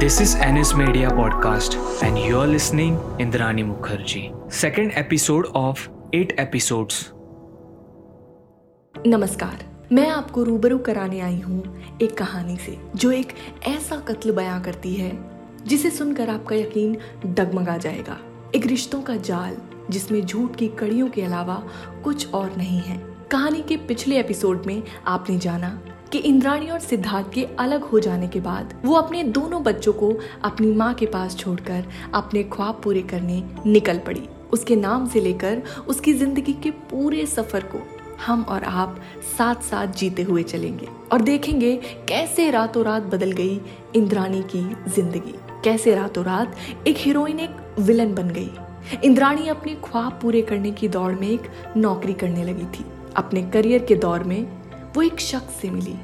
This 0.00 0.20
is 0.20 0.36
Anis 0.36 0.74
Media 0.74 1.08
Podcast, 1.10 1.74
and 2.02 2.16
you're 2.16 2.46
listening 2.46 2.98
Indrani 3.18 3.64
Mukherjee. 3.64 4.26
Second 4.48 4.92
episode 4.94 5.48
of 5.60 5.80
eight 6.12 6.34
episodes. 6.38 6.98
नमस्कार 8.94 9.64
मैं 9.92 10.06
आपको 10.10 10.44
रूबरू 10.44 10.78
कराने 10.88 11.20
आई 11.20 11.40
हूँ 11.40 11.98
एक 12.02 12.16
कहानी 12.18 12.56
से 12.56 12.76
जो 12.96 13.10
एक 13.12 13.34
ऐसा 13.68 13.96
कत्ल 14.08 14.32
बयां 14.32 14.60
करती 14.62 14.94
है 14.94 15.10
जिसे 15.66 15.90
सुनकर 15.90 16.30
आपका 16.30 16.56
यकीन 16.56 16.96
डगमगा 17.26 17.76
जाएगा 17.78 18.18
एक 18.54 18.66
रिश्तों 18.66 19.02
का 19.02 19.16
जाल 19.30 19.56
जिसमें 19.90 20.24
झूठ 20.26 20.56
की 20.56 20.68
कड़ियों 20.78 21.08
के 21.10 21.22
अलावा 21.22 21.62
कुछ 22.04 22.32
और 22.34 22.56
नहीं 22.56 22.80
है 22.80 23.02
कहानी 23.30 23.62
के 23.62 23.76
पिछले 23.88 24.20
एपिसोड 24.20 24.66
में 24.66 24.82
आपने 25.06 25.38
जाना 25.38 25.78
कि 26.12 26.18
इंद्राणी 26.18 26.68
और 26.68 26.80
सिद्धार्थ 26.80 27.32
के 27.32 27.44
अलग 27.58 27.82
हो 27.82 28.00
जाने 28.00 28.28
के 28.28 28.40
बाद 28.40 28.74
वो 28.84 28.94
अपने 28.94 29.22
दोनों 29.24 29.62
बच्चों 29.62 29.92
को 29.92 30.12
अपनी 30.44 30.72
माँ 30.72 30.92
के 30.94 31.06
पास 31.06 31.36
छोड़कर 31.36 31.84
अपने 32.14 32.42
ख्वाब 32.44 32.80
पूरे 32.84 33.02
करने 33.02 33.42
निकल 33.66 33.98
पड़ी। 33.98 34.22
उसके 34.52 34.76
नाम 34.76 35.06
से 35.08 35.20
लेकर 35.20 35.62
उसकी 35.88 36.12
ज़िंदगी 36.14 36.52
के 36.62 36.70
पूरे 36.90 37.26
सफ़र 37.26 37.64
को 37.74 37.80
हम 38.26 38.42
और 38.42 38.64
आप 38.64 39.00
साथ 39.38 39.62
साथ 39.62 39.86
जीते 39.96 40.22
हुए 40.22 40.42
चलेंगे 40.42 40.88
और 41.12 41.22
देखेंगे 41.22 41.74
कैसे 42.08 42.50
रातों 42.50 42.84
रात 42.84 43.02
बदल 43.04 43.32
गई 43.32 43.60
इंद्राणी 43.96 44.42
की 44.54 44.62
ज़िंदगी। 44.90 45.34
कैसे 45.64 45.94
रातों 45.94 46.24
रात 46.24 46.56
एक 46.86 46.96
हीरोइन 46.96 47.40
एक 47.40 47.56
विलन 47.78 48.14
बन 48.14 48.30
गई। 48.30 48.50
इंद्राणी 49.04 49.48
अपने 49.48 49.74
ख्वाब 49.84 50.18
पूरे 50.22 50.42
करने 50.42 50.70
की 50.70 50.88
दौड़ 50.88 51.12
में 51.12 51.28
एक 51.28 51.50
नौकरी 51.76 52.12
करने 52.14 52.44
लगी 52.44 52.64
थी। 52.74 52.84
अपने 53.16 53.42
करियर 53.50 53.84
के 53.84 53.94
दौर 53.96 54.24
में 54.24 54.42
वो 54.96 55.02
एक 55.02 55.20
शख्स 55.20 55.60
से 55.60 55.70
मिली। 55.70 55.94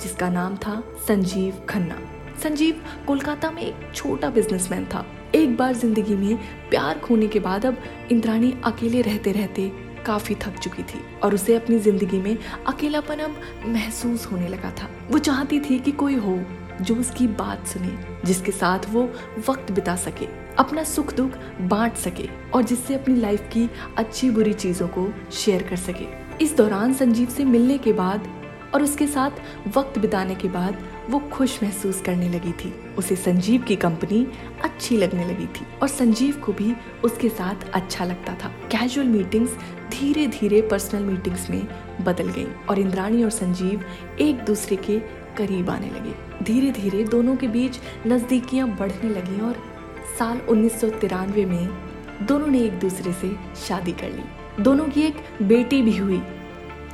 जिसका 0.00 0.28
नाम 0.30 0.56
था 0.56 0.82
संजीव 1.08 1.60
खन्ना। 1.68 1.98
संजीव 2.42 2.82
कोलकाता 3.06 3.50
में 3.50 3.62
एक 3.62 3.90
छोटा 3.94 4.30
बिजनेसमैन 4.30 4.84
था। 4.84 5.04
एक 5.34 5.56
बार 5.56 5.74
ज़िंदगी 5.74 6.14
में 6.16 6.36
प्यार 6.70 6.98
खोने 6.98 7.26
के 7.26 7.40
बाद 7.40 7.66
अब 7.66 7.82
इंद्राणी 8.12 8.52
अकेले 8.64 9.02
रहते 9.02 9.32
रहते 9.32 9.68
काफ़ी 10.06 10.34
थक 10.34 10.58
चुकी 10.58 10.82
थी 10.82 11.00
और 11.22 11.34
उसे 11.34 11.54
अपनी 11.54 11.78
ज़िंदगी 11.78 12.18
में 12.18 12.36
अकेलापन 12.66 13.18
अब 13.18 13.36
महसूस 13.66 14.26
होने 14.26 14.48
लगा 14.48 14.70
था। 14.72 14.88
वो 15.10 15.18
चाहती 15.18 15.60
थी 15.60 15.78
कि 15.78 15.92
कोई 15.92 16.14
हो 16.16 16.38
जो 16.80 16.94
उसकी 16.96 17.26
बात 17.28 17.66
सुने, 17.66 17.96
जिसके 18.24 18.52
साथ 18.52 18.88
वो 18.90 19.02
वक्त 19.48 19.72
बिता 19.72 19.96
सके, 19.96 20.26
अपना 20.58 20.84
सुख 20.84 21.14
दुख 21.14 21.36
बांट 21.62 21.96
सके 21.96 22.28
और 22.54 22.62
जिससे 22.62 22.94
अपनी 22.94 23.16
लाइफ 23.16 23.48
की 23.52 23.68
अच्छी 23.98 24.30
बुरी 24.30 24.52
चीज़ों 24.54 24.88
को 24.88 25.08
शेयर 25.32 25.62
कर 25.62 25.76
सके। 25.78 26.06
इस 26.44 26.56
दौरान 26.56 26.94
संजीव 26.94 27.28
से 27.28 27.44
मिलने 27.44 27.78
के 27.78 27.92
बाद 27.92 28.28
और 28.74 28.82
उसके 28.82 29.06
साथ 29.06 29.30
वक्त 29.76 29.98
बिताने 29.98 30.34
के 30.34 30.48
बाद 30.48 30.78
वो 31.10 31.18
खुश 31.32 31.62
महसूस 31.62 32.00
करने 32.00 32.28
लगी 32.28 32.52
थी। 32.52 32.72
उसे 32.98 33.16
संजीव 33.16 33.62
की 33.62 33.76
कंपनी 33.76 34.26
अच्छी 34.64 34.96
लगने 34.96 35.24
लगी 35.24 35.46
थी 35.46 35.66
और 35.82 35.88
संजीव 35.88 36.36
को 36.36 36.52
भी 36.52 36.74
उसके 37.04 37.28
साथ 37.28 37.68
अच्छा 37.74 38.04
लगता 38.04 38.34
था। 38.34 38.48
कैजुअल 38.72 39.06
मीटिंग्स 39.06 39.56
धीरे 39.90 40.26
धीरे 40.26 40.60
पर्सनल 40.62 41.02
मीटिंग्स 41.02 41.50
में 41.50 41.66
बदल 42.00 42.28
गई 42.28 42.46
और 42.68 42.78
इंद्राणी 42.78 43.24
और 43.24 43.30
संजीव 43.30 43.84
एक 44.20 44.44
दूसरे 44.44 44.76
के 44.76 44.98
करीब 45.36 45.70
आने 45.70 45.90
लगे। 45.90 46.44
धीरे 46.44 46.70
धीरे 46.72 47.04
दोनों 47.04 47.36
के 47.36 47.48
बीच 47.48 47.78
नजदीकियाँ 48.06 48.68
बढ़ने 48.68 49.10
लगी 49.10 49.40
और 49.40 49.62
साल 50.18 50.40
उन्नीस 50.48 50.80
सौ 50.80 50.88
तिरानवे 50.90 51.44
में 51.44 51.68
दोनों 52.22 52.46
ने 52.46 52.60
एक 52.60 52.78
दूसरे 52.78 53.12
से 53.12 53.30
शादी 53.68 53.92
कर 53.92 54.10
ली। 54.10 54.62
दोनों 54.62 54.84
की 54.84 55.02
एक 55.02 55.16
बेटी 55.42 55.82
भी 55.82 55.96
हुई 55.96 56.20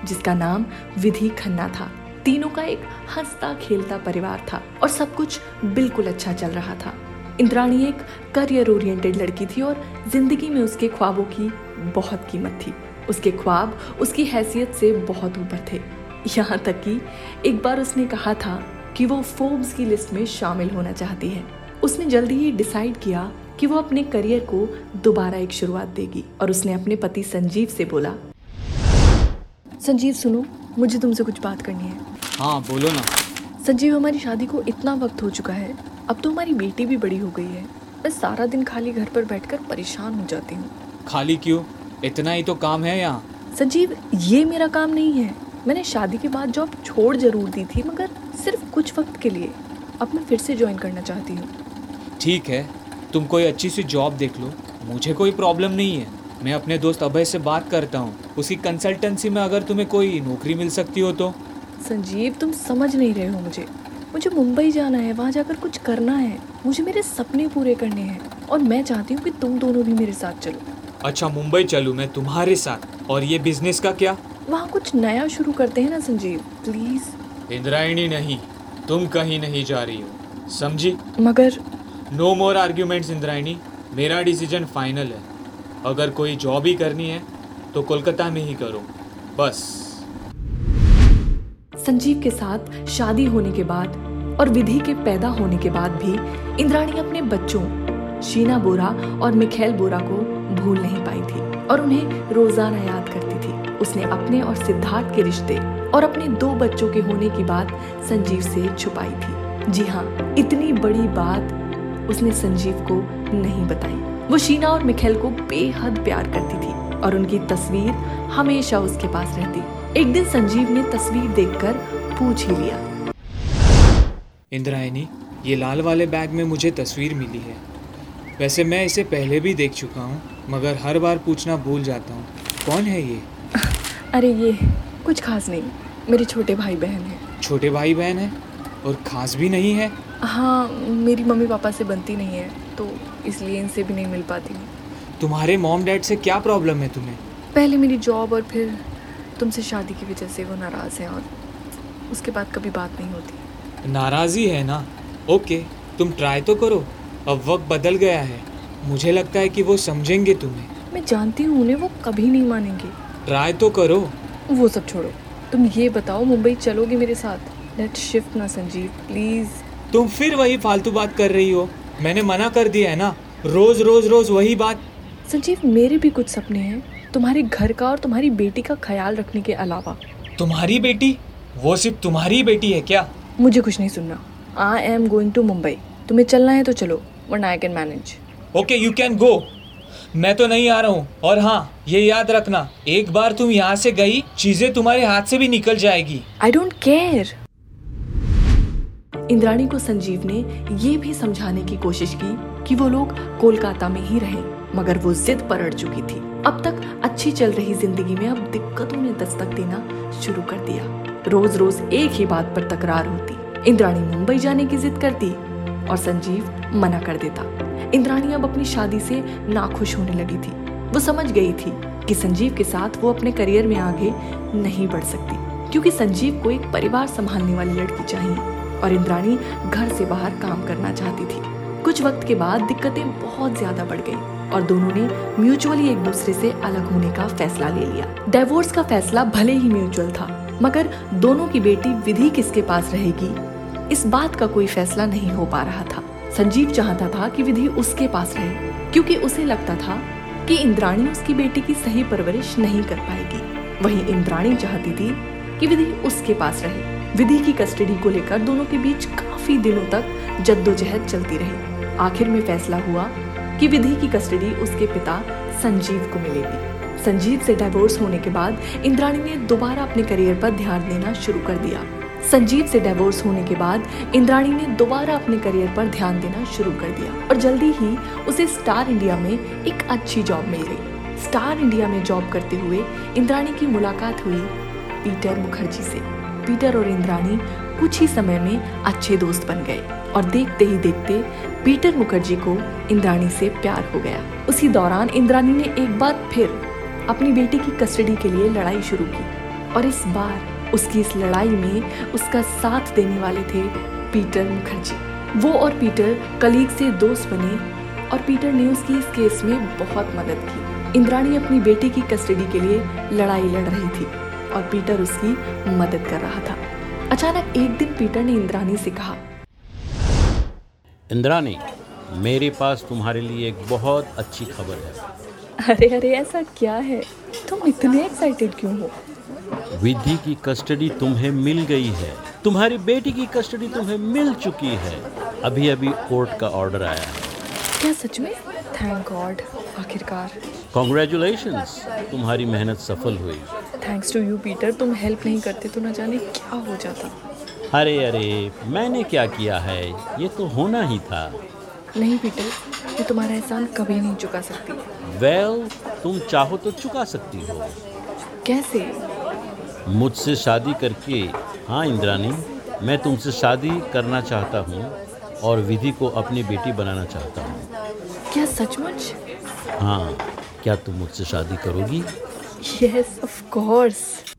जिसका 0.04 0.34
नाम 0.34 0.64
विधि 0.98 1.28
खन्ना 1.38 1.68
था। 1.70 1.90
तीनों 2.24 2.48
का 2.48 2.62
एक 2.62 2.80
हंसता 3.16 3.52
खेलता 3.54 3.98
परिवार 3.98 4.46
था 4.52 4.62
और 4.82 4.88
सब 4.88 5.14
कुछ 5.14 5.40
बिल्कुल 5.64 6.06
अच्छा 6.06 6.32
चल 6.32 6.50
रहा 6.50 6.74
था। 6.76 6.94
इंद्राणी 7.40 7.84
एक 7.84 7.98
करियर 8.34 8.70
ओरिएंटेड 8.70 9.16
लड़की 9.16 9.46
थी 9.46 9.62
और 9.62 9.82
ज़िंदगी 10.08 10.48
में 10.48 10.60
उसके 10.62 10.88
ख्वाबों 10.88 11.24
की 11.30 11.48
बहुत 11.94 12.26
कीमत 12.30 12.58
थी। 12.66 12.74
उसके 13.08 13.30
ख्वाब, 13.32 13.78
उसकी 14.00 14.24
हैसियत 14.24 14.74
से 14.74 14.92
बहुत 14.92 15.38
ऊपर 15.38 15.64
थे। 15.72 15.80
यहाँ 16.36 16.58
तक 16.58 16.82
कि 16.82 17.00
एक 17.46 17.62
बार 17.62 17.80
उसने 17.80 18.06
कहा 18.06 18.34
था 18.36 18.62
कि 18.96 19.06
वो 19.06 19.20
फोर्ब्स 19.22 19.72
की 19.74 19.84
लिस्ट 19.84 20.12
में 20.12 20.24
शामिल 20.26 20.70
होना 20.70 20.92
चाहती 20.92 21.28
है। 21.28 21.44
उसने 21.82 22.06
जल्दी 22.06 22.34
ही 22.34 22.50
डिसाइड 22.52 22.96
किया 22.96 23.30
कि 23.60 23.66
वो 23.66 23.76
अपने 23.76 24.02
करियर 24.04 24.40
को 24.44 24.66
दोबारा 25.04 25.38
एक 25.38 25.52
शुरुआत 25.52 25.88
देगी 25.88 26.24
और 26.40 26.50
उसने 26.50 26.72
अपने 26.72 26.96
पति 26.96 27.22
संजीव 27.22 27.68
से 27.68 27.84
बोला 27.84 28.14
संजीव 29.80 30.14
सुनो 30.14 30.44
मुझे 30.78 30.98
तुमसे 30.98 31.24
कुछ 31.24 31.40
बात 31.40 31.62
करनी 31.62 31.84
है। 31.84 31.98
हाँ 32.38 32.60
बोलो 32.62 32.88
ना। 32.88 33.02
संजीव 33.66 33.94
हमारी 33.96 34.18
शादी 34.18 34.46
को 34.46 34.62
इतना 34.62 34.94
वक्त 34.94 35.22
हो 35.22 35.30
चुका 35.30 35.52
है। 35.52 35.74
अब 36.08 36.20
तो 36.20 36.30
हमारी 36.30 36.52
बेटी 36.54 36.86
भी 36.86 36.96
बड़ी 36.96 37.18
हो 37.18 37.30
गई 37.30 37.44
है। 37.44 37.62
मैं 38.04 38.10
सारा 38.10 38.46
दिन 38.46 38.62
खाली 38.64 38.92
घर 38.92 39.08
पर 39.14 39.24
बैठकर 39.24 39.58
परेशान 39.68 40.14
हो 40.14 40.26
जाती 40.26 40.54
हूँ। 40.54 40.70
खाली 41.08 41.36
क्यों? 41.36 41.62
इतना 42.04 42.30
ही 42.30 42.42
तो 42.42 42.54
काम 42.56 42.84
है 42.84 42.98
यहाँ। 42.98 43.54
संजीव 43.58 43.96
ये 44.14 44.44
मेरा 44.44 44.66
काम 44.68 44.90
नहीं 44.90 45.12
है। 45.12 45.34
मैंने 45.66 45.84
शादी 45.84 46.18
के 46.18 46.28
बाद 46.28 46.50
जॉब 46.50 46.70
छोड़ 46.84 47.16
ज़रूर 47.16 47.48
दी 47.50 47.64
थी 47.66 47.82
मगर 47.82 48.10
सिर्फ़ 48.44 48.70
कुछ 48.70 48.98
वक्त 48.98 49.16
के 49.16 49.30
लिए। 49.30 49.50
अब 50.00 50.14
मैं 50.14 50.24
फिर 50.24 50.38
से 50.38 50.56
ज्वाइन 50.56 50.78
करना 50.78 51.00
चाहती 51.00 51.34
हूँ। 51.34 51.48
ठीक 52.20 52.48
है 52.48 52.66
तुम 53.12 53.26
कोई 53.26 53.44
अच्छी 53.44 53.70
सी 53.70 53.82
जॉब 53.84 54.16
देख 54.16 54.38
लो। 54.40 54.52
मुझे 54.84 55.12
कोई 55.12 55.30
प्रॉब्लम 55.32 55.70
नहीं 55.72 55.96
है। 55.96 56.06
मैं 56.42 56.52
अपने 56.52 56.78
दोस्त 56.78 57.02
अभय 57.02 57.24
से 57.24 57.38
बात 57.38 57.68
करता 57.70 57.98
हूँ। 57.98 58.34
उसी 58.38 58.56
कंसल्टेंसी 58.56 59.28
में 59.30 59.40
अगर 59.42 59.62
तुम्हें 59.62 59.86
कोई 59.88 60.20
नौकरी 60.20 60.54
मिल 60.54 60.70
सकती 60.70 61.00
हो 61.00 61.12
तो? 61.12 61.32
संजीव 61.88 62.34
तुम 62.40 62.52
समझ 62.52 62.94
नहीं 62.96 63.12
रहे 63.14 63.26
हो 63.26 63.40
मुझे। 63.40 63.66
मुझे 64.12 64.30
मुंबई 64.30 64.70
जाना 64.70 64.98
है 64.98 65.12
वहाँ 65.12 65.30
जाकर 65.32 65.56
कुछ 65.56 65.78
करना 65.78 66.16
है। 66.16 66.38
मुझे 66.66 66.82
मेरे 66.82 67.02
सपने 67.02 67.46
पूरे 67.48 67.74
करने 67.74 68.02
हैं 68.02 68.46
और 68.46 68.58
मैं 68.58 68.82
चाहती 68.84 69.14
हूँ 69.14 69.22
कि 69.22 69.30
तुम 69.30 69.58
दोनों 69.58 69.82
भी 69.82 69.92
मेरे 69.92 70.12
साथ 70.12 70.42
चलो। 70.42 70.60
अच्छा 71.04 71.28
मुंबई 71.28 71.64
चलूँ 71.64 71.94
मैं 71.94 72.08
तुम्हारे 72.12 72.56
साथ। 72.56 73.10
और 73.10 73.24
ये 73.24 73.38
बिज़नेस 73.38 73.80
का 73.80 73.92
क्या? 73.92 74.16
वहाँ 74.48 74.68
कुछ 74.68 74.94
नया 74.94 75.26
शुरू 75.28 75.52
करते 75.52 75.80
हैं 75.80 75.90
ना 75.90 75.98
संजीव 76.00 76.40
प्लीज़ 76.64 77.52
इंद्रायणी 77.52 78.06
नहीं 78.08 78.38
तुम 78.88 79.06
कहीं 79.06 79.40
नहीं 79.40 79.64
जा 79.64 79.82
रही 79.82 80.00
हो। 80.00 80.48
समझी? 80.50 80.96
मगर 81.20 81.58
नो 82.12 82.34
मोर 82.34 82.56
आर्ग्यूमेंट्स 82.56 83.10
इंद्रायणी। 83.10 83.56
मेरा 83.94 84.20
डिसीज़न 84.22 84.64
फाइनल 84.64 85.06
है। 85.06 85.35
अगर 85.86 86.10
कोई 86.10 86.34
जॉब 86.36 86.64
ही 86.66 86.74
करनी 86.74 87.08
है 87.08 87.22
तो 87.74 87.82
कोलकाता 87.82 88.28
में 88.30 88.40
ही 88.44 88.54
करो। 88.54 88.82
बस। 89.38 89.58
संजीव 91.78 92.20
के 92.20 92.30
साथ 92.30 92.86
शादी 92.88 93.24
होने 93.24 93.52
के 93.52 93.64
बाद 93.64 94.36
और 94.40 94.48
विधि 94.48 94.78
के 94.78 94.94
पैदा 95.04 95.28
होने 95.30 95.56
के 95.56 95.70
बाद 95.70 95.90
भी 96.02 96.12
इंद्राणी 96.62 96.98
अपने 96.98 97.22
बच्चों, 97.24 97.62
शीना 98.22 98.58
बोरा 98.58 98.88
और 99.22 99.32
मिखेल 99.34 99.72
बोरा 99.72 99.98
को 100.00 100.16
भूल 100.54 100.78
नहीं 100.78 101.04
पाई 101.04 101.20
थी 101.22 101.66
और 101.66 101.80
उन्हें 101.80 102.32
रोज़ाना 102.32 102.82
याद 102.84 103.08
करती 103.08 103.38
थी। 103.38 103.76
उसने 103.78 104.02
अपने 104.02 104.40
और 104.42 104.56
सिद्धार्थ 104.56 105.14
के 105.16 105.22
रिश्ते 105.22 105.58
और 105.90 106.04
अपने 106.04 106.28
दो 106.36 106.50
बच्चों 106.56 106.88
के 106.92 107.00
होने 107.02 107.30
की 107.30 107.44
बात 107.44 107.72
संजीव 108.08 108.40
से 108.42 108.66
छुपाई 108.74 109.14
थी। 109.22 109.70
जी 109.72 109.84
हाँ 109.84 110.34
इतनी 110.38 110.72
बड़ी 110.74 111.08
बात 111.14 112.08
उसने 112.10 112.32
संजीव 112.34 112.84
को 112.90 113.00
नहीं 113.32 113.64
बताई। 113.66 114.15
वो 114.30 114.38
शीना 114.38 114.68
और 114.68 114.82
मिखेल 114.84 115.14
को 115.20 115.28
बेहद 115.50 115.98
प्यार 116.04 116.28
करती 116.30 116.56
थी 116.58 117.00
और 117.00 117.14
उनकी 117.16 117.38
तस्वीर 117.50 117.90
हमेशा 118.34 118.78
उसके 118.80 119.08
पास 119.08 119.36
रहती। 119.38 120.00
एक 120.00 120.12
दिन 120.12 120.24
संजीव 120.30 120.70
ने 120.70 120.82
तस्वीर 120.92 121.28
देखकर 121.34 121.72
पूछ 122.18 122.46
ही 122.46 122.56
लिया। 122.56 122.78
इंद्रायणी 124.52 125.06
ये 125.46 125.56
लाल 125.56 125.82
वाले 125.82 126.06
बैग 126.06 126.30
में 126.30 126.42
मुझे 126.44 126.70
तस्वीर 126.80 127.14
मिली 127.14 127.38
है। 127.38 127.56
वैसे 128.40 128.64
मैं 128.64 128.84
इसे 128.84 129.04
पहले 129.14 129.40
भी 129.40 129.54
देख 129.54 129.72
चुका 129.74 130.00
हूँ 130.00 130.20
मगर 130.50 130.78
हर 130.82 130.98
बार 130.98 131.18
पूछना 131.26 131.56
भूल 131.68 131.82
जाता 131.82 132.14
हूँ। 132.14 132.26
कौन 132.66 132.82
है 132.84 133.00
ये? 133.02 133.20
अरे 134.14 134.34
ये 134.34 134.52
कुछ 135.06 135.20
खास 135.20 135.48
नहीं 135.48 135.62
मेरे 136.10 136.24
छोटे 136.24 136.54
भाई 136.54 136.76
बहन 136.76 137.00
है। 137.02 137.40
छोटे 137.42 137.70
भाई 137.70 137.94
बहन 137.94 138.18
है? 138.18 138.32
और 138.86 139.02
खास 139.06 139.36
भी 139.36 139.48
नहीं 139.48 139.72
है? 139.74 139.90
हाँ 140.22 140.68
मेरी 140.68 141.24
मम्मी 141.24 141.46
पापा 141.46 141.70
से 141.70 141.84
बनती 141.84 142.16
नहीं 142.16 142.36
है। 142.36 142.65
तो 142.78 142.88
इसलिए 143.26 143.60
इनसे 143.60 143.82
भी 143.82 143.94
नहीं 143.94 144.06
मिल 144.06 144.22
पाती 144.22 144.54
तुम्हारे 145.20 145.56
मॉम 145.56 145.84
डैड 145.84 146.02
से 146.02 146.16
क्या 146.16 146.38
प्रॉब्लम 146.38 146.78
है 146.78 146.88
तुम्हें? 146.88 147.16
पहले 147.54 147.76
मेरी 147.76 147.96
जॉब 147.98 148.32
और 148.32 148.42
फिर 148.42 148.78
तुमसे 149.40 149.62
शादी 149.62 149.94
की 149.94 150.06
वजह 150.06 150.26
से 150.26 150.44
वो 150.44 150.56
नाराज़ 150.56 151.00
हैं 151.02 151.08
और 151.08 151.22
उसके 152.12 152.30
बाद 152.30 152.52
कभी 152.54 152.70
बात 152.70 153.00
नहीं 153.00 153.10
होती। 153.10 153.92
नाराज़ी 153.92 154.46
है 154.46 154.62
ना? 154.64 154.84
ओके 155.30 155.62
तुम 155.98 156.10
ट्राई 156.12 156.40
तो 156.40 156.54
करो। 156.54 156.84
अब 157.28 157.42
वक्त 157.46 157.64
बदल 157.68 157.96
गया 157.96 158.20
है। 158.20 158.40
मुझे 158.84 159.12
लगता 159.12 159.40
है 159.40 159.48
कि 159.48 159.62
वो 159.62 159.76
समझेंगे 159.76 160.34
तुम्हें। 160.34 160.66
मैं 160.94 161.04
जानती 161.04 161.42
हूँ 161.42 161.60
उन्हें 161.60 161.76
वो 161.76 161.90
कभी 162.04 162.26
नहीं 162.26 162.46
मानेंगे। 162.46 162.88
ट्राई 163.26 163.52
तो 163.52 163.70
करो। 163.70 163.98
वो 164.50 164.68
सब 164.68 164.86
छोड़ो। 164.86 165.10
तुम 165.52 165.66
ये 165.66 165.88
बताओ 165.88 166.24
मुंबई 166.24 166.54
चलोगे 166.54 166.96
मेरे 166.96 167.14
साथ? 167.14 167.38
लेट 167.78 167.96
शिफ्ट 167.96 168.36
ना 168.36 168.46
संजीव 168.46 168.90
प्लीज़ 169.08 169.48
तुम 169.92 170.08
फिर 170.08 170.34
वही 170.34 170.56
फालतू 170.56 170.90
बात 170.92 171.16
कर 171.16 171.30
रही 171.30 171.50
हो। 171.50 171.68
मैंने 172.00 172.22
मना 172.22 172.48
कर 172.50 172.68
दिया 172.68 172.90
है 172.90 172.96
ना। 172.96 173.14
रोज 173.46 173.80
रोज 173.82 174.06
रोज 174.06 174.30
वही 174.30 174.54
बात। 174.56 174.80
संजीव 175.32 175.60
मेरे 175.66 175.98
भी 175.98 176.10
कुछ 176.10 176.28
सपने 176.28 176.58
हैं 176.58 177.10
तुम्हारे 177.12 177.42
घर 177.42 177.72
का 177.72 177.88
और 177.88 177.98
तुम्हारी 177.98 178.30
बेटी 178.32 178.62
का 178.62 178.74
ख्याल 178.82 179.16
रखने 179.16 179.40
के 179.42 179.52
अलावा। 179.54 179.96
तुम्हारी 180.38 180.78
बेटी? 180.80 181.16
वो 181.56 181.76
सिर्फ़ 181.76 181.96
तुम्हारी 182.02 182.42
बेटी 182.42 182.72
है 182.72 182.80
क्या? 182.82 183.08
मुझे 183.40 183.60
कुछ 183.60 183.78
नहीं 183.80 183.88
सुनना। 183.88 184.18
I 184.62 184.82
am 184.84 185.06
going 185.08 185.32
to 185.32 185.42
Mumbai 185.42 185.76
तुम्हें 186.08 186.26
चलना 186.26 186.52
है 186.52 186.62
तो 186.64 186.72
चलो 186.74 187.00
वरना 187.30 187.48
I 187.48 187.58
can 187.58 187.72
manage 187.72 188.16
okay 188.56 188.76
you 188.76 188.92
can 188.92 189.16
go 189.16 189.42
मैं 190.16 190.34
तो 190.36 190.46
नहीं 190.46 190.68
आ 190.70 190.80
रहा 190.80 190.90
हूँ। 190.90 191.08
और 191.24 191.38
हाँ 191.38 191.82
ये 191.88 192.00
याद 192.00 192.30
रखना 192.30 192.68
एक 192.88 193.10
बार 193.12 193.32
तुम 193.32 193.50
यहाँ 193.50 193.76
से 193.76 193.92
गई 193.94 194.22
चीज़ें 194.38 194.72
तुम्हारे 194.74 195.04
हाथ 195.04 195.22
से 195.22 195.38
भी 195.38 195.48
निकल 195.48 195.76
जाएगी। 195.78 196.20
आई 196.42 196.50
डोंट 196.50 196.72
केयर 196.82 197.34
इंद्राणी 199.30 199.66
को 199.66 199.78
संजीव 199.78 200.24
ने 200.26 200.34
ये 200.78 200.96
भी 200.96 201.12
समझाने 201.14 201.62
की 201.62 201.76
कोशिश 201.76 202.14
की 202.14 202.36
कि 202.64 202.74
वो 202.74 202.88
लोग 202.88 203.12
कोलकाता 203.40 203.88
में 203.88 204.00
ही 204.00 204.18
रहें, 204.18 204.44
मगर 204.74 204.98
वो 204.98 205.14
जिद 205.14 205.40
पर 205.50 205.60
अड़ 205.60 205.72
चुकी 205.74 206.02
थी। 206.02 206.18
अब 206.46 206.60
तक 206.64 206.80
अच्छी 207.04 207.32
चल 207.32 207.52
रही 207.52 207.74
ज़िंदगी 207.74 208.14
में 208.14 208.28
अब 208.28 208.38
दिक्कतों 208.52 209.00
ने 209.02 209.12
दस्तक 209.14 209.54
देना 209.54 210.12
शुरू 210.20 210.42
कर 210.42 210.58
दिया। 210.66 210.84
रोज 211.28 211.56
रोज 211.56 211.80
एक 211.92 212.10
ही 212.10 212.26
बात 212.26 212.52
पर 212.56 212.68
तकरार 212.68 213.06
होती। 213.06 213.70
इंद्राणी 213.70 214.00
मुंबई 214.08 214.38
जाने 214.38 214.66
की 214.66 214.76
जिद 214.76 214.98
करती 214.98 215.30
और 215.86 215.96
संजीव 215.96 216.70
मना 216.74 217.00
कर 217.00 217.16
देता। 217.18 217.90
इंद्राणी 217.94 218.32
अब 218.32 218.44
अपनी 218.44 218.64
शादी 218.64 219.00
से 219.00 219.22
नाखुश 219.48 219.96
होने 219.98 220.12
लगी 220.14 220.38
थी। 220.38 220.52
वो 220.84 221.00
समझ 221.02 221.30
गई 221.32 221.52
थी 221.54 221.72
कि 222.06 222.14
संजीव 222.14 222.54
के 222.54 222.64
साथ 222.64 223.02
वो 223.02 223.12
अपने 223.12 223.32
करियर 223.32 223.66
में 223.66 223.76
आगे 223.78 224.12
नहीं 224.58 224.88
बढ़ 224.88 225.04
सकती, 225.04 225.36
क्योंकि 225.72 225.90
संजीव 225.90 226.40
को 226.42 226.50
एक 226.50 226.72
परिवार 226.72 227.06
संभालने 227.08 227.54
वाली 227.54 227.72
लड़की 227.72 228.04
चाहिए। 228.04 228.54
और 228.76 228.92
इंद्राणी 228.92 229.36
घर 229.70 229.88
से 229.88 230.04
बाहर 230.04 230.30
काम 230.40 230.64
करना 230.66 230.92
चाहती 230.92 231.24
थी। 231.24 231.82
कुछ 231.84 232.02
वक्त 232.02 232.26
के 232.28 232.34
बाद 232.34 232.62
दिक्कतें 232.62 233.04
बहुत 233.20 233.58
ज़्यादा 233.58 233.84
बढ़ 233.84 234.00
गई 234.00 234.50
और 234.50 234.62
दोनों 234.62 234.90
ने 234.94 235.08
म्यूचुअली 235.38 235.88
एक 235.88 235.98
दूसरे 235.98 236.34
से 236.34 236.50
अलग 236.52 236.90
होने 236.92 237.10
का 237.12 237.26
फैसला 237.28 237.68
ले 237.68 237.86
लिया। 237.86 238.06
डिवोर्स 238.28 238.72
का 238.72 238.82
फैसला 238.82 239.24
भले 239.26 239.52
ही 239.52 239.68
म्यूचुअल 239.68 240.10
था, 240.10 240.26
मगर 240.62 240.88
दोनों 241.14 241.46
की 241.48 241.60
बेटी 241.60 241.94
विधि 242.04 242.30
किसके 242.30 242.62
पास 242.62 242.92
रहेगी? 242.92 243.34
इस 243.92 244.06
बात 244.06 244.36
का 244.36 244.46
कोई 244.46 244.66
फैसला 244.66 245.06
नहीं 245.06 245.30
हो 245.30 245.44
पा 245.46 245.62
रहा 245.62 245.84
था। 245.84 246.02
संजीव 246.36 246.70
चाहता 246.70 247.08
था 247.08 247.28
कि 247.28 247.42
विधि 247.42 247.66
उसके 247.68 248.08
पास 248.08 248.34
रहे, 248.36 248.48
क्योंकि 248.92 249.16
उसे 249.16 249.44
लगता 249.44 249.74
था 249.76 249.98
कि 250.48 250.56
इंद्राणी 250.56 251.08
उसकी 251.08 251.34
बेटी 251.34 251.60
की 251.60 251.74
सही 251.74 252.04
परवरिश 252.04 252.58
नहीं 252.58 252.82
कर 252.82 252.96
पाएगी। 252.98 253.82
वहीं 253.84 254.06
इंद्राणी 254.08 254.54
चाहती 254.56 254.90
थी 254.90 255.10
कि 255.60 255.66
विधि 255.66 255.84
उसके 256.06 256.34
पास 256.34 256.62
रहे। 256.62 256.95
विधि 257.16 257.38
की 257.38 257.52
कस्टडी 257.52 257.94
को 257.94 258.10
लेकर 258.10 258.38
दोनों 258.38 258.64
के 258.64 258.78
बीच 258.78 259.04
काफ़ी 259.04 259.56
दिनों 259.58 259.84
तक 259.84 260.42
जद्दोजहद 260.42 261.06
चलती 261.06 261.36
रही। 261.36 261.96
आखिर 261.96 262.28
में 262.28 262.40
फैसला 262.40 262.78
हुआ 262.78 263.02
कि 263.60 263.68
विधि 263.68 263.94
की 263.96 264.08
कस्टडी 264.08 264.50
उसके 264.54 264.86
पिता 264.86 265.14
संजीव 265.62 266.10
को 266.12 266.18
मिलेगी। 266.18 267.02
संजीव 267.04 267.40
से 267.40 267.54
डिवोर्स 267.54 268.00
होने 268.00 268.18
के 268.18 268.30
बाद 268.30 268.60
इंद्राणी 268.84 269.18
ने 269.18 269.36
दोबारा 269.46 269.82
अपने 269.82 270.02
करियर 270.02 270.34
पर 270.34 270.50
ध्यान 270.50 270.88
देना 270.88 271.12
शुरू 271.12 271.40
कर 271.40 271.56
दिया। 271.58 271.84
संजीव 272.30 272.66
से 272.66 272.80
डिवोर्स 272.80 273.24
होने 273.26 273.44
के 273.44 273.54
बाद 273.54 273.86
इंद्राणी 274.14 274.48
ने 274.48 274.66
दोबारा 274.76 275.14
अपने 275.14 275.38
करियर 275.38 275.72
पर 275.76 275.88
ध्यान 275.88 276.20
देना 276.20 276.44
शुरू 276.44 276.70
कर 276.72 276.90
दिया 276.90 277.12
और 277.28 277.36
जल्दी 277.36 277.70
ही 277.72 277.96
उसे 278.28 278.46
स्टार 278.46 278.90
इंडिया 278.90 279.16
में 279.16 279.32
एक 279.32 279.86
अच्छी 279.90 280.22
जॉब 280.22 280.48
मिल 280.48 280.62
गई। 280.62 281.16
स्टार 281.22 281.58
इंडिया 281.58 281.88
में 281.88 282.02
जॉब 282.04 282.28
करते 282.32 282.56
हुए 282.56 282.84
इंद्राणी 283.16 283.52
की 283.52 283.66
मुलाकात 283.66 284.24
हुई 284.26 284.40
पीटर 285.04 285.38
मुखर्जी 285.38 285.82
से। 285.82 286.15
पीटर 286.46 286.76
और 286.76 286.88
इंद्राणी 286.88 287.38
कुछ 287.80 288.00
ही 288.00 288.06
समय 288.08 288.38
में 288.38 288.82
अच्छे 288.84 289.16
दोस्त 289.16 289.46
बन 289.48 289.62
गए 289.64 289.80
और 290.12 290.24
देखते 290.24 290.64
ही 290.64 290.78
देखते 290.78 291.22
पीटर 291.64 291.96
मुखर्जी 291.96 292.36
को 292.36 292.56
इंद्राणी 292.90 293.28
से 293.30 293.48
प्यार 293.48 293.90
हो 293.94 294.00
गया। 294.00 294.22
उसी 294.48 294.68
दौरान 294.68 295.08
इंद्राणी 295.10 295.52
ने 295.52 295.64
एक 295.82 295.98
बार 295.98 296.28
फिर 296.32 296.48
अपनी 297.08 297.32
बेटी 297.32 297.58
की 297.58 297.76
कस्टडी 297.76 298.16
के 298.16 298.28
लिए 298.28 298.48
लड़ाई 298.50 298.82
शुरू 298.82 299.04
की 299.06 299.72
और 299.72 299.86
इस 299.86 300.02
बार 300.06 300.70
उसकी 300.74 301.00
इस 301.00 301.16
लड़ाई 301.16 301.48
में 301.48 302.10
उसका 302.12 302.42
साथ 302.42 302.94
देने 302.94 303.18
वाले 303.20 303.42
थे 303.44 303.62
पीटर 304.12 304.48
मुखर्जी। 304.50 305.40
वो 305.40 305.52
और 305.52 305.78
पीटर 305.78 306.16
कलीग 306.42 306.68
से 306.68 306.90
दोस्त 306.98 307.28
बने 307.28 307.56
और 308.08 308.22
पीटर 308.26 308.52
ने 308.52 308.66
उसकी 308.66 308.98
इस 308.98 309.06
केस 309.16 309.42
में 309.44 309.78
बहुत 309.78 310.12
मदद 310.16 310.48
की। 310.48 310.98
इंद्राणी 310.98 311.36
अपनी 311.36 311.60
बेटी 311.60 311.90
की 311.90 312.00
कस्टडी 312.10 312.46
के 312.52 312.60
लिए 312.60 312.78
लड़ाई 313.12 313.42
लड़ 313.42 313.68
रही 313.68 313.88
थी। 313.88 314.06
और 314.56 314.62
पीटर 314.62 315.00
उसकी 315.00 315.30
मदद 315.76 316.06
कर 316.10 316.20
रहा 316.20 316.40
था। 316.40 316.56
अचानक 317.12 317.56
एक 317.56 317.76
दिन 317.78 317.94
पीटर 317.94 318.22
ने 318.22 318.32
इंद्रानी 318.32 318.76
से 318.76 318.90
कहा 318.90 319.16
इंद्रानी 321.12 321.56
मेरे 322.18 322.48
पास 322.50 322.84
तुम्हारे 322.88 323.20
लिए 323.20 323.48
एक 323.48 323.56
बहुत 323.70 324.06
अच्छी 324.18 324.44
खबर 324.44 324.74
है। 324.76 325.74
अरे 325.74 325.88
अरे 325.96 326.10
ऐसा 326.16 326.42
क्या 326.58 326.74
है? 326.74 327.00
तुम 327.48 327.60
इतने 327.68 328.04
एक्साइटेड 328.04 328.54
क्यों 328.54 328.78
हो? 328.80 328.90
विधि 329.82 330.16
की 330.16 330.36
कस्टडी 330.44 330.88
तुम्हें 331.00 331.30
मिल 331.30 331.62
गई 331.64 331.90
है। 331.94 332.12
तुम्हारी 332.44 332.78
बेटी 332.78 333.12
की 333.12 333.26
कस्टडी 333.26 333.68
तुम्हें 333.68 333.98
मिल 333.98 334.32
चुकी 334.34 334.74
है। 334.76 334.94
अभी 335.44 335.68
अभी 335.68 335.88
कोर्ट 336.08 336.38
का 336.40 336.48
ऑर्डर 336.60 336.82
आया 336.82 337.02
है। 337.02 337.24
क्या 337.80 337.92
सच 337.92 338.20
में? 338.20 338.32
थैंक 338.74 339.08
गॉड 339.08 339.42
आखिरकार। 339.78 340.40
कॉन्ग्रेचुलेशन 340.74 341.64
तुम्हारी 342.10 342.44
मेहनत 342.44 342.78
सफल 342.78 343.16
हुई। 343.16 343.40
थैंक्स 343.88 344.12
टू 344.12 344.20
यू 344.20 344.36
पीटर 344.44 344.72
तुम 344.80 344.94
हेल्प 344.94 345.26
नहीं 345.26 345.40
करते 345.40 345.68
तो 345.68 345.80
ना 345.80 345.90
जाने 345.98 346.18
क्या 346.18 346.58
हो 346.68 346.76
जाता। 346.76 347.10
अरे 347.78 347.96
अरे 348.04 348.50
मैंने 348.66 349.02
क्या 349.12 349.26
किया 349.26 349.58
है? 349.58 349.82
ये 350.22 350.28
तो 350.36 350.46
होना 350.46 350.82
ही 350.88 350.98
था। 351.10 351.22
नहीं 351.96 352.18
पीटर 352.18 352.42
मैं 352.86 353.04
तुम्हारा 353.04 353.34
एहसान 353.34 353.66
कभी 353.76 354.00
नहीं 354.00 354.14
चुका 354.14 354.40
सकती। 354.40 354.72
वेल 355.18 355.62
well, 355.62 356.02
तुम 356.02 356.18
चाहो 356.30 356.56
तो 356.56 356.70
चुका 356.82 357.04
सकती 357.04 357.46
हो। 357.46 357.68
कैसे? 358.46 358.84
मुझसे 359.88 360.36
शादी 360.36 360.74
करके 360.80 361.20
हाँ 361.68 361.84
इंद्रानी 361.86 362.32
मैं 362.86 362.98
तुमसे 363.02 363.32
शादी 363.32 363.70
करना 363.92 364.20
चाहता 364.20 364.58
हूँ 364.68 364.84
और 365.44 365.60
विधि 365.68 365.90
को 365.98 366.08
अपनी 366.22 366.42
बेटी 366.42 366.72
बनाना 366.72 367.04
चाहता 367.04 367.42
हूँ। 367.42 367.56
क्या 368.32 368.44
सचमुच? 368.46 369.12
हाँ 369.80 370.16
क्या 370.62 370.76
तुम 370.76 370.94
मुझसे 370.94 371.24
शादी 371.24 371.56
करोगी? 371.56 372.02
यस 372.82 373.20
ऑफ़ 373.24 373.42
कोर्स 373.50 374.34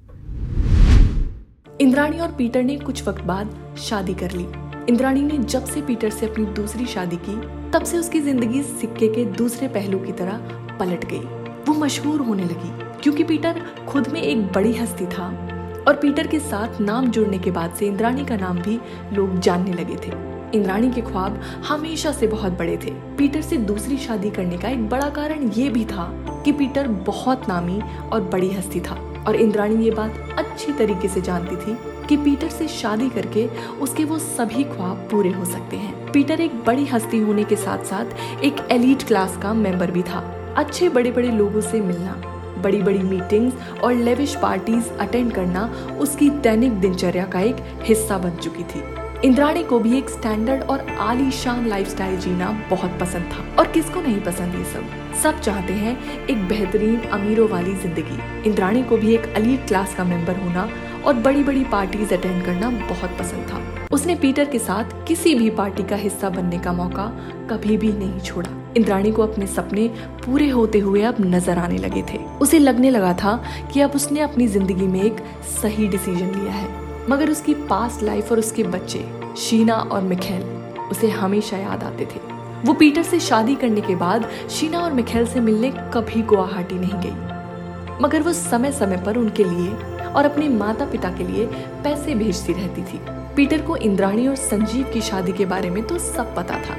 इंद्राणी 1.82 2.20
और 2.20 2.32
पीटर 2.32 2.64
ने 2.64 2.78
कुछ 2.78 3.08
वक्त 3.08 3.22
बाद 3.22 3.76
शादी 3.80 4.14
कर 4.14 4.32
ली। 4.32 4.46
इंद्राणी 4.90 5.22
ने 5.22 5.38
जब 5.38 5.66
से 5.66 5.82
पीटर 5.82 6.10
से 6.10 6.26
अपनी 6.26 6.46
दूसरी 6.46 6.86
शादी 6.86 7.18
की, 7.18 7.36
तब 7.72 7.84
से 7.84 7.98
उसकी 7.98 8.20
ज़िंदगी 8.20 8.64
सिक्के 8.64 9.08
के 9.08 9.26
दूसरे 9.26 9.68
पहलू 9.68 10.00
की 10.00 10.12
तरह 10.12 10.38
पलट 10.80 11.06
गई। 11.06 11.20
वो 11.66 11.74
मशहूर 11.74 12.22
होने 12.22 12.44
लगी, 12.44 12.72
क्योंकि 13.02 13.24
पीटर 13.24 13.62
खुद 13.90 14.08
में 14.08 14.22
एक 14.22 14.46
बड़ी 14.54 14.74
हस्ती 14.74 15.06
था। 15.06 15.28
और 15.88 15.96
पीटर 15.96 16.28
के 16.28 16.40
साथ 16.40 16.82
नाम 16.82 17.12
जुड़ने 17.12 17.40
के 17.40 17.52
बाद 17.52 17.76
से 17.76 17.88
इंद्राणी 17.88 18.26
का 18.26 18.38
नाम 18.38 18.60
भी 18.60 18.80
लोग 19.14 19.40
जानने 19.40 19.74
लगे 19.74 19.96
थे। 19.96 20.37
इंद्राणी 20.58 20.92
के 20.92 21.02
ख्वाब 21.02 21.42
हमेशा 21.68 22.12
से 22.12 22.28
बहुत 22.28 22.52
बड़े 22.52 22.78
थे। 22.78 22.92
पीटर 23.18 23.42
से 23.42 23.58
दूसरी 23.58 23.98
शादी 23.98 24.30
करने 24.30 24.58
का 24.58 24.70
एक 24.70 24.90
बड़ा 24.90 25.10
कारण 25.10 25.50
ये 25.56 25.70
भी 25.70 25.86
था 25.86 26.10
कि 26.46 26.52
पीटर 26.52 26.88
बहुत 26.88 27.50
नामी 27.50 27.82
और 28.14 28.22
बड़ी 28.22 28.50
हस्ती 28.50 28.80
था। 28.80 29.04
और 29.28 29.36
इंद्राणी 29.36 29.84
ये 29.86 29.92
बात 29.92 30.36
अच्छी 30.38 30.72
तरीके 30.72 31.08
से 31.08 31.22
जानती 31.22 31.56
थी 31.56 31.78
कि 32.08 32.18
पीटर 32.18 32.50
से 32.50 32.68
शादी 32.68 33.10
करके 33.10 33.48
उसके 33.82 34.04
वो 34.04 34.18
सभी 34.18 34.64
ख्वाब 34.64 35.08
पूरे 35.12 35.30
हो 35.30 35.46
सकते 35.46 35.78
हैं। 35.78 36.12
पीटर 36.12 36.42
एक 36.42 36.64
बड़ी 36.66 36.86
हस्ती 36.86 37.20
होने 37.20 37.44
के 37.44 37.56
साथ 37.56 37.84
साथ 37.86 38.42
एक 38.44 38.68
एलिट 38.72 39.04
क्लास 39.04 39.38
का 39.38 39.54
मेंबर 39.54 39.92
भी 39.92 40.04
था। 40.04 40.20
अच्छे 40.58 40.90
बड़े 40.90 41.12
बड़े 41.12 41.32
लोगों 41.32 41.62
से 41.62 41.82
मिलना 41.82 42.22
बड़ी 42.58 42.82
बड़ी 42.82 43.00
मीटिंग्स 43.00 43.56
और 43.84 43.94
लेविश 43.94 44.36
पार्टीज़ 44.36 44.90
अटेंड 45.00 45.34
करना 45.34 45.66
उसकी 46.00 46.30
दैनिक 46.30 46.74
दिनचर्या 46.74 47.26
का 47.26 47.40
एक 47.40 47.56
हिस्सा 47.84 48.18
बन 48.18 48.36
चुकी 48.36 48.64
थी। 48.64 48.82
इंद्राणी 49.26 49.64
को 49.64 49.78
भी 49.80 49.98
एक 49.98 50.10
स्टैंडर्ड 50.10 50.64
और 50.64 50.80
आलीशान 51.00 51.68
लाइफस्टाइल 51.68 52.18
जीना 52.20 52.50
बहुत 52.70 53.00
पसंद 53.00 53.32
था। 53.34 53.46
और 53.60 53.68
किसको 53.68 54.02
नहीं 54.02 54.20
पसंद 54.22 54.56
ये 54.56 54.64
सब? 54.64 55.16
सब 55.24 55.40
चाहते 55.40 55.74
हैं 55.74 56.26
एक 56.26 56.48
बेहतरीन 56.48 57.00
अमीरों 57.12 57.48
वाली 57.50 57.74
ज़िंदगी। 57.76 58.50
इंद्राणी 58.50 58.84
को 58.84 58.98
भी 58.98 59.14
एक 59.16 59.26
अलीट 59.36 59.68
क्लास 59.68 59.96
का 59.96 60.04
मेंबर 60.04 60.36
होना 60.36 60.70
और 61.06 61.14
बड़ी 61.16 61.44
बड़ी 61.44 61.64
पार्टीज़ 61.64 62.14
अटेंड 62.14 62.46
करना 62.46 62.70
बहुत 62.90 63.18
पसंद 63.20 63.50
था। 63.52 63.88
उसने 63.92 64.16
पीटर 64.16 64.46
के 64.46 64.60
साथ 64.60 65.06
किसी 65.08 65.36
भी 65.36 65.50
पार्टी 65.50 65.84
का 65.84 65.96
हिस्सा 65.96 66.30
बनने 66.30 66.60
का 66.60 66.74
मौका 66.74 67.12
कभी 67.50 67.78
भी 67.78 67.92
नहीं 67.94 68.20
छोड़ा। 68.20 68.50
इंद्राणी 68.78 69.12
को 69.12 69.24
अपने 69.24 69.48
सपने 69.48 69.88
पूरे 70.26 70.50
होते 70.50 70.80
हुए 70.80 71.02
अब 71.04 71.16
नज़र 71.22 71.58
आने 71.58 71.78
लगे 71.78 72.04
थे। 72.04 72.18
उसे 72.42 72.60
लगने 72.60 72.90
लगा 72.90 73.14
था 73.14 73.42
कि 73.74 73.82
अब 73.82 73.92
उसने 73.96 74.20
अपनी 74.22 74.48
ज़िंदगी 74.48 74.88
में 74.88 75.02
एक 75.04 75.24
सही 75.62 75.88
डिसीज़न 75.88 76.36
लिया 76.36 76.54
है। 76.54 76.87
मगर 77.10 77.30
उसकी 77.32 77.54
पास्ट 77.54 78.04
लाइफ 78.04 78.32
और 78.32 78.40
उसके 78.40 78.64
बच्चे, 78.64 79.06
शीना 79.38 79.76
और 79.76 80.02
मिखेल, 80.02 80.42
उसे 80.92 81.10
हमेशा 81.10 81.58
याद 81.58 81.84
आते 81.84 82.06
थे। 82.06 82.20
वो 82.66 82.74
पीटर 82.74 83.04
से 83.04 83.20
शादी 83.20 83.56
करने 83.56 83.82
के 83.82 83.96
बाद, 83.96 84.30
शीना 84.50 84.80
और 84.80 84.94
मिखेल 84.94 85.28
से 85.28 85.40
मिलने 85.40 85.72
कभी 85.94 86.22
गुवाहाटी 86.22 86.76
नहीं 86.76 86.94
गई। 86.94 88.04
मगर 88.04 88.22
वो 88.22 88.34
समय 88.34 88.72
समय 88.72 88.98
पर 88.98 89.18
उनके 89.18 89.44
लिए 89.44 89.70
और 90.08 90.26
अपने 90.26 90.50
माता 90.50 90.86
पिता 90.86 91.10
के 91.10 91.24
लिए 91.24 91.46
पैसे 91.84 92.16
भेजती 92.16 92.54
रहती 92.54 92.82
थी। 92.82 93.00
पीटर 93.36 93.62
को 93.62 93.76
इंद्राणी 93.78 94.28
और 94.28 94.36
संजीव 94.36 94.92
की 94.94 95.02
शादी 95.02 95.32
के 95.32 95.46
बारे 95.46 95.70
में 95.70 95.84
तो 95.84 95.98
सब 95.98 96.36
पता 96.36 96.56
था, 96.56 96.78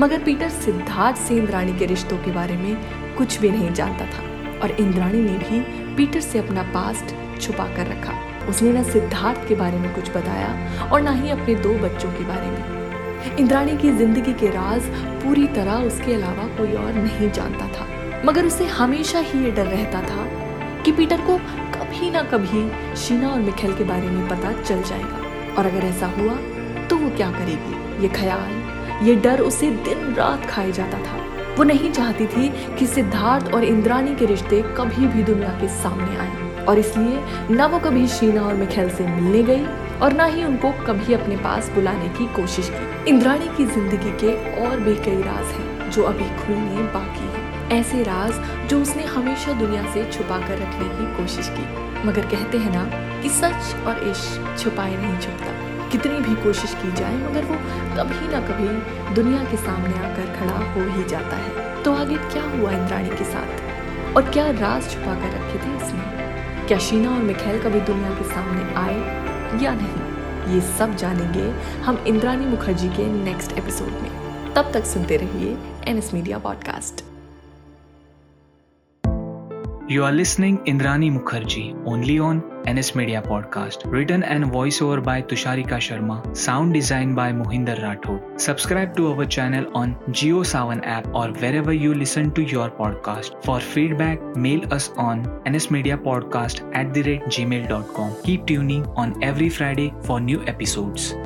मगर 0.00 0.22
पीटर 0.22 0.48
सिद्धार्थ 0.48 1.16
से 1.16 1.36
इंद्राणी 1.36 1.78
के 1.78 1.86
रिश्तों 1.86 2.18
के 2.18 2.32
बारे 2.32 2.56
में 2.56 2.76
कुछ 3.16 3.38
भी 3.40 3.50
नहीं 3.50 3.72
जानता 3.72 4.04
था। 4.04 4.28
और 4.62 4.70
इंद्राणी 4.70 5.20
ने 5.20 5.38
भी 5.38 5.60
पीटर 5.96 6.20
से 6.20 6.38
अपना 6.38 6.62
पास्ट 6.62 7.40
छुपा 7.40 7.64
कर 7.64 7.86
रखा। 7.86 8.29
उसने 8.48 8.72
न 8.72 8.82
सिद्धार्थ 8.82 9.48
के 9.48 9.54
बारे 9.54 9.78
में 9.78 9.94
कुछ 9.94 10.10
बताया 10.10 10.88
और 10.92 11.00
ना 11.02 11.10
ही 11.12 11.30
अपने 11.30 11.54
दो 11.56 11.74
बच्चों 11.78 12.12
के 12.12 12.24
बारे 12.24 12.46
में। 12.46 13.36
इंद्राणी 13.38 13.76
की 13.76 13.90
ज़िंदगी 13.92 14.32
के 14.32 14.50
राज 14.50 14.86
पूरी 15.22 15.46
तरह 15.46 15.86
उसके 15.86 16.14
अलावा 16.14 16.46
कोई 16.56 16.72
और 16.74 16.92
नहीं 16.94 17.30
जानता 17.30 17.68
था। 17.68 17.86
मगर 18.24 18.46
उसे 18.46 18.64
हमेशा 18.66 19.18
ही 19.20 19.44
ये 19.44 19.50
डर 19.50 19.66
रहता 19.66 20.02
था 20.02 20.26
कि 20.84 20.92
पीटर 20.92 21.20
को 21.20 21.36
कभी 21.74 22.10
ना 22.10 22.22
कभी 22.22 22.68
शीना 22.96 23.28
और 23.28 23.40
मिखेल 23.40 23.72
के 23.74 23.84
बारे 23.84 24.08
में 24.08 24.28
पता 24.28 24.52
चल 24.62 24.82
जाएगा। 24.82 25.54
और 25.58 25.66
अगर 25.66 25.86
ऐसा 25.86 26.06
हुआ 26.18 26.34
तो 26.88 26.96
वो 26.96 27.10
क्या 27.16 27.30
करेगी? 27.30 28.02
ये 28.02 28.08
ख्याल, 28.10 29.06
ये 29.06 29.14
डर 29.16 29.40
उसे 29.40 29.70
दिन 29.84 30.14
रात 30.14 30.46
खाए 30.46 30.72
जाता 30.72 30.98
था। 30.98 31.18
वो 31.56 31.64
नहीं 31.64 31.90
चाहती 31.92 32.26
थी 32.26 32.48
कि 32.78 32.86
सिद्धार्थ 32.86 33.52
और 33.54 33.64
इंद्राणी 33.64 34.14
के 34.14 34.26
रिश्ते 34.26 34.62
कभी 34.76 35.06
भी 35.06 35.22
दुनिया 35.22 35.48
के 35.60 35.68
सामने 35.72 36.16
आए। 36.16 36.49
और 36.70 36.78
इसलिए 36.78 37.20
न 37.50 37.66
वो 37.66 37.78
कभी 37.78 38.06
शीना 38.08 38.42
और 38.42 38.54
मिखेल 38.54 38.90
से 38.90 39.06
मिलने 39.06 39.42
गई 39.42 39.64
और 39.98 40.12
ना 40.12 40.24
ही 40.24 40.44
उनको 40.44 40.72
कभी 40.86 41.14
अपने 41.14 41.36
पास 41.36 41.68
बुलाने 41.68 42.08
की 42.08 42.26
कोशिश 42.26 42.70
की। 42.70 43.10
इंद्राणी 43.10 43.48
की 43.56 43.64
ज़िंदगी 43.66 44.12
के 44.20 44.34
और 44.66 44.80
भी 44.80 44.94
कई 44.94 45.22
राज 45.22 45.46
हैं 45.46 45.90
जो 45.90 46.02
अभी 46.02 46.28
खुलने 46.36 46.82
बाकी 46.92 47.24
हैं। 47.24 47.48
ऐसे 47.70 48.02
राज 48.02 48.68
जो 48.68 48.80
उसने 48.82 49.02
हमेशा 49.04 49.52
दुनिया 49.52 49.82
से 49.92 50.04
छुपा 50.12 50.38
कर 50.38 50.58
रखने 50.58 50.88
की 50.88 51.16
कोशिश 51.16 51.48
की। 51.48 51.66
मगर 52.06 52.26
कहते 52.26 52.58
हैं 52.58 52.72
ना 52.72 52.84
कि 53.22 53.28
सच 53.28 53.86
और 53.86 54.08
इश्क 54.08 54.56
छुपाए 54.58 54.96
नहीं 54.96 55.18
छुपता। 55.18 55.88
कितनी 55.88 56.20
भी 56.20 56.34
कोशिश 56.42 56.74
की 56.74 56.92
जाए, 56.92 57.16
मगर 57.16 57.44
वो 57.44 57.54
कभी 57.96 58.32
ना 58.32 58.40
कभी 58.40 59.14
दुनिया 59.14 59.44
के 59.44 59.56
सामने 59.56 59.94
आकर 59.98 60.32
खड़ा 60.38 60.58
हो 60.72 60.88
ही 60.90 61.04
जाता 61.04 61.36
है। 61.36 61.82
तो 61.82 61.94
आगे 61.94 62.16
क्या 62.16 62.42
हुआ 62.42 62.72
इंद्राणी 62.72 63.08
के 63.08 63.24
साथ? 63.24 64.16
और 64.16 64.30
क्या 64.30 64.50
राज 64.50 64.90
छुपा 64.90 65.14
कर 65.14 65.38
रखे 65.38 65.58
थे 65.58 65.76
उसने? 65.76 66.29
क्या 66.70 66.78
शीना 66.78 67.10
और 67.10 67.22
मिखेल 67.22 67.62
कभी 67.62 67.80
दुनिया 67.80 68.10
के 68.10 68.24
सामने 68.24 68.74
आए 68.74 68.94
या 69.62 69.74
नहीं? 69.74 70.54
ये 70.54 70.60
सब 70.78 70.96
जानेंगे 70.96 71.50
हम 71.80 72.04
इंद्रानी 72.06 72.46
मुखर्जी 72.46 72.88
के 72.88 73.06
नेक्स्ट 73.06 73.52
एपिसोड 73.52 73.88
में। 73.88 74.54
तब 74.54 74.70
तक 74.74 74.84
सुनते 74.84 75.16
रहिए 75.16 75.56
N 75.84 75.98
S 75.98 76.14
media 76.14 76.38
podcast 76.38 77.09
You 79.92 80.04
are 80.04 80.12
listening 80.12 80.58
Indrani 80.70 81.06
Mukherjee 81.12 81.76
only 81.84 82.20
on 82.20 82.36
NS 82.72 82.94
Media 82.94 83.20
Podcast. 83.20 83.86
Written 83.90 84.22
and 84.22 84.44
voiceover 84.44 85.02
by 85.02 85.20
Tusharika 85.20 85.78
Sharma. 85.86 86.18
Sound 86.36 86.72
design 86.74 87.16
by 87.16 87.32
Mohinder 87.32 87.74
Rathod. 87.84 88.40
Subscribe 88.40 88.94
to 88.98 89.08
our 89.12 89.26
channel 89.26 89.66
on 89.74 89.96
Geo 90.12 90.44
Savan 90.44 90.84
app 90.84 91.08
or 91.12 91.32
wherever 91.32 91.72
you 91.72 91.92
listen 91.92 92.30
to 92.34 92.44
your 92.44 92.70
podcast. 92.70 93.42
For 93.44 93.58
feedback, 93.58 94.22
mail 94.36 94.72
us 94.72 94.90
on 95.08 95.24
nsmediapodcast 95.54 96.62
at 96.72 96.94
the 96.94 97.02
rate 97.02 97.24
gmail.com. 97.24 98.16
Keep 98.22 98.46
tuning 98.46 98.86
on 98.94 99.20
every 99.24 99.48
Friday 99.48 99.92
for 100.04 100.20
new 100.20 100.40
episodes. 100.46 101.16